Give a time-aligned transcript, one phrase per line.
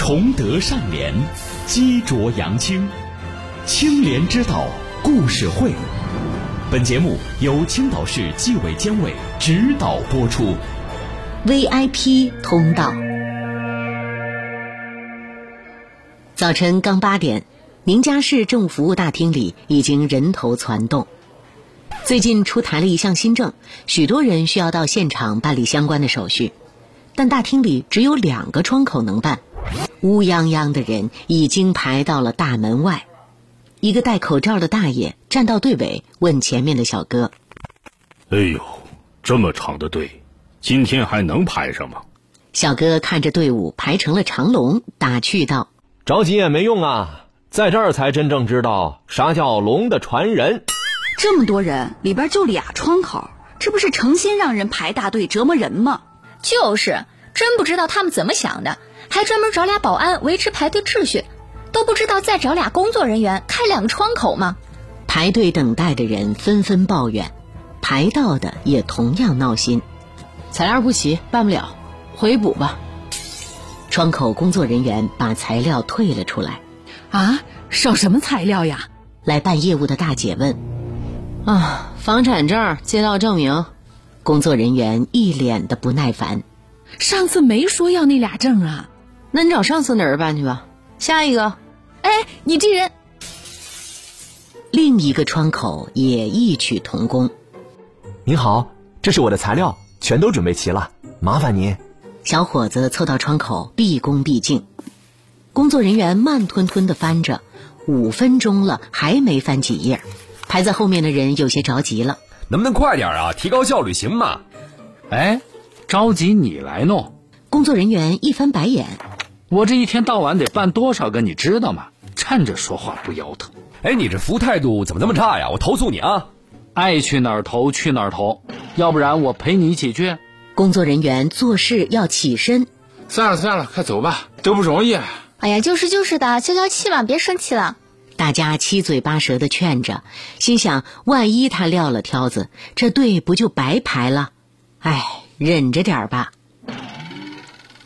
[0.00, 1.12] 崇德善廉，
[1.66, 2.88] 积浊扬清，
[3.66, 4.66] 清廉之道
[5.02, 5.74] 故事会。
[6.70, 10.54] 本节目由青岛市纪委监委指导播出。
[11.44, 12.94] VIP 通道。
[16.34, 17.44] 早晨刚八点，
[17.84, 21.08] 宁家市政务服务大厅里已经人头攒动。
[22.04, 23.52] 最近出台了一项新政，
[23.86, 26.54] 许多人需要到现场办理相关的手续，
[27.14, 29.40] 但大厅里只有两个窗口能办，
[30.02, 33.06] 乌泱泱的人已经排到了大门外。
[33.80, 37.30] 一个戴口罩的大爷站到队尾，问前面的小哥
[38.30, 38.60] ：“哎呦，
[39.22, 40.22] 这么长的队，
[40.60, 42.02] 今天还能排上吗？”
[42.52, 45.68] 小哥看着队伍排成了长龙，打趣道
[46.04, 50.64] ：“着急也没用啊，在这儿才真正知道啥叫龙的传人。”
[51.16, 56.02] 这么多人，里边就俩窗口，这不是成心让人排大队折磨人吗？
[56.42, 57.04] 就是，
[57.34, 58.78] 真不知道他们怎么想的，
[59.10, 61.24] 还专门找俩保安维持排队秩序，
[61.72, 64.56] 都不知道再找俩工作人员开两个窗口吗？
[65.06, 67.32] 排队等待的人纷纷抱怨，
[67.82, 69.82] 排到的也同样闹心，
[70.52, 71.74] 材料不齐，办不了，
[72.14, 72.78] 回补吧。
[73.90, 76.60] 窗口工作人员把材料退了出来。
[77.10, 78.88] 啊，少什么材料呀？
[79.24, 80.56] 来办业务的大姐问。
[81.44, 83.64] 啊，房产证、街道证明，
[84.22, 86.44] 工作人员一脸的不耐烦。
[87.00, 88.88] 上次没说要那俩证啊？
[89.32, 90.66] 那你找上次那人办去吧。
[90.98, 91.54] 下一个，
[92.02, 92.10] 哎，
[92.44, 92.90] 你这人。
[94.72, 97.30] 另一个窗口也异曲同工。
[98.24, 101.76] 您好，这是我的材料，全都准备齐了，麻烦您。
[102.22, 104.66] 小伙子凑到窗口，毕恭毕敬。
[105.52, 107.40] 工作人员慢吞吞的翻着，
[107.86, 110.00] 五分钟了还没翻几页。
[110.48, 113.32] 排在后面的人有些着急了，能不能快点啊？
[113.32, 114.40] 提高效率行吗？
[115.08, 115.40] 哎，
[115.88, 117.14] 着急你来弄。
[117.48, 118.86] 工作人员一翻白眼，
[119.50, 121.88] 我这一天到晚得办多少个，你知道吗？
[122.14, 123.50] 站着说话不腰疼。
[123.82, 125.48] 哎，你这服务态度怎么那么差呀？
[125.50, 126.28] 我投诉你啊！
[126.72, 128.44] 爱去哪儿投去哪儿投，
[128.76, 130.18] 要不然我陪你一起去。
[130.54, 132.68] 工作人员做事要起身。
[133.08, 134.94] 算了算了，快走吧，都不容易。
[135.38, 137.76] 哎呀，就是就是的，消消气嘛，别生气了。
[138.14, 140.04] 大家七嘴八舌的劝着，
[140.38, 144.30] 心想：万一他撂了挑子，这队不就白排了？
[144.78, 145.04] 哎，
[145.38, 146.30] 忍着点吧。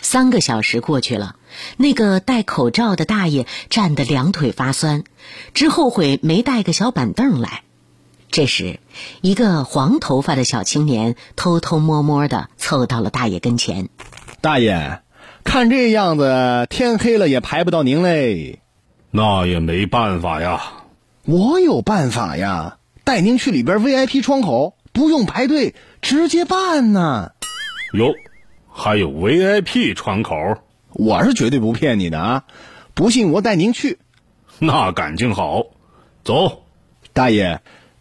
[0.03, 1.37] 三个小时过去了，
[1.77, 5.05] 那个戴口罩的大爷站得两腿发酸，
[5.53, 7.63] 直后悔没带个小板凳来。
[8.31, 8.81] 这时，
[9.21, 13.89] 一个黄头发的小青年偷偷摸摸的凑到了大爷跟前
[14.43, 15.03] ：“大爷，
[15.45, 18.61] 看这样子，天黑了也排不到您嘞。”
[19.13, 20.61] 那也没办法呀，
[21.25, 27.31] 我有办法呀，带您去里边 VIP 窗口，不用排队，直接办呢。
[27.93, 28.13] 哟，
[28.69, 30.35] 还有 VIP 窗口，
[30.95, 32.45] 我是绝对不骗你的啊！
[32.95, 33.99] 不信我带您去。
[34.61, 35.65] 那感情好，
[36.23, 36.63] 走，
[37.13, 37.61] 大爷，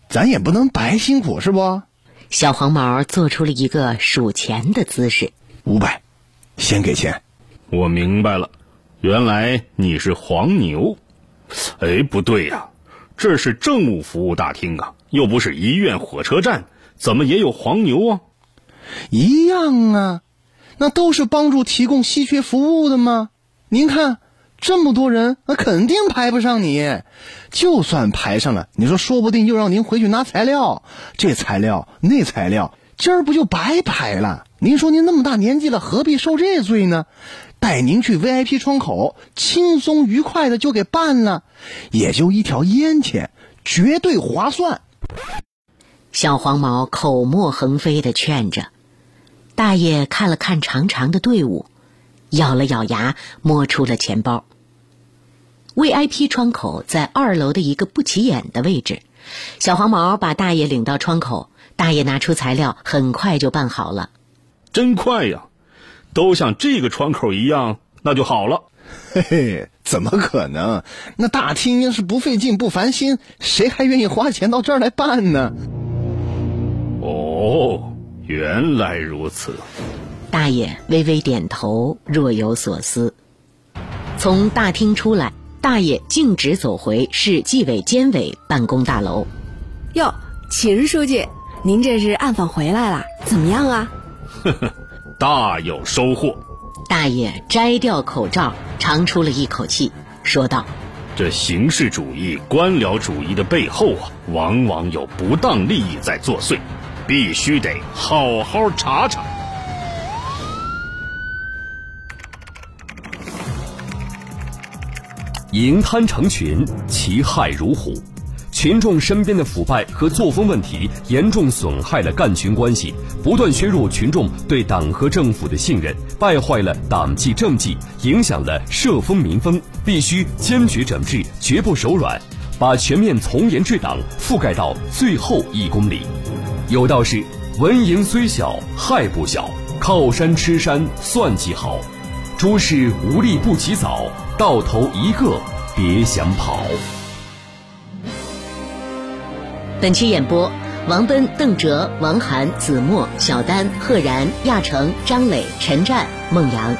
[0.09, 1.81] 咱也不能白辛苦是不？
[2.29, 5.31] 小黄毛做出了一个数钱的姿势，
[5.63, 6.03] 五百，
[6.57, 7.23] 先给钱。
[7.71, 8.51] 我明白了，
[9.01, 10.97] 原来你是黄牛。
[11.79, 12.69] 哎，不对呀，
[13.17, 16.65] 这是政务服务大厅啊，又不是医院、火车站，
[16.95, 18.21] 怎么也有黄牛啊？
[19.09, 20.21] 一样啊，
[20.77, 23.29] 那都是帮助提供稀缺服务的吗？
[23.69, 24.17] 您看，
[24.57, 27.01] 这么多人，那肯定排不上你。
[27.51, 30.83] 就算排上了，你说说不定又让您回去拿材料，
[31.17, 34.45] 这材料那材料，今儿不就白排了？
[34.59, 37.05] 您说您那么大年纪了，何必受这罪呢？
[37.59, 41.43] 带您去 VIP 窗口，轻松愉快的就给办了，
[41.91, 43.29] 也就一条烟钱，
[43.63, 44.81] 绝对划算。
[46.11, 48.67] 小黄毛口沫横飞的劝着，
[49.55, 51.67] 大爷看了看长长的队伍，
[52.29, 54.45] 咬了咬牙，摸出了钱包。
[55.75, 59.01] VIP 窗口在二楼的一个不起眼的位置，
[59.59, 64.09] 小黄毛把大爷领到窗口，大爷拿出材料，很快就办好了，
[64.71, 65.45] 真快呀！
[66.13, 68.63] 都像这个窗口一样，那就好了。
[69.13, 70.83] 嘿嘿，怎么可能？
[71.17, 75.53] 那大厅要是不费劲不烦心，谁还愿意花钱到这儿来办呢？
[77.01, 77.92] 哦，
[78.25, 79.53] 原来如此。
[80.31, 83.13] 大爷微微点头，若有所思。
[84.17, 89.27] 从大厅出来，大爷径直走回市纪委监委办公大楼。
[89.93, 90.13] 哟，
[90.49, 91.27] 秦书记，
[91.63, 93.03] 您这是暗访回来了？
[93.25, 93.91] 怎么样啊？
[94.43, 94.73] 呵呵。
[95.19, 96.35] 大有收获。
[96.87, 99.91] 大爷摘掉口罩，长出了一口气，
[100.23, 100.65] 说道
[101.15, 106.59] ：“这形式主义、官僚主义的背后啊，往往有不当利益在作祟，
[107.07, 109.23] 必须得好好查查。”
[115.51, 117.93] 淫贪成群，其害如虎。
[118.51, 129.61] 群众身边的腐败和作风问题，严重损害了干群关系，不断削弱群众对党和政府的信任，败坏了党纪政纪，影响了社风民风。
[129.83, 132.21] 必须坚决整治，绝不手软，
[132.57, 136.01] 把全面从严治党覆盖到最后一公里。
[136.69, 137.23] 有道是：
[137.59, 139.43] 蚊蝇虽小，害不小；
[139.79, 141.79] 靠山吃山，算计好。
[142.37, 144.05] 诸事无利不起早，
[144.37, 145.37] 到头一个
[145.75, 146.63] 别想跑。
[149.81, 150.49] 本期演播：
[150.87, 156.75] 王奔、邓哲、王涵、子墨、小丹、贺然、亚成、张磊、陈战、孟阳。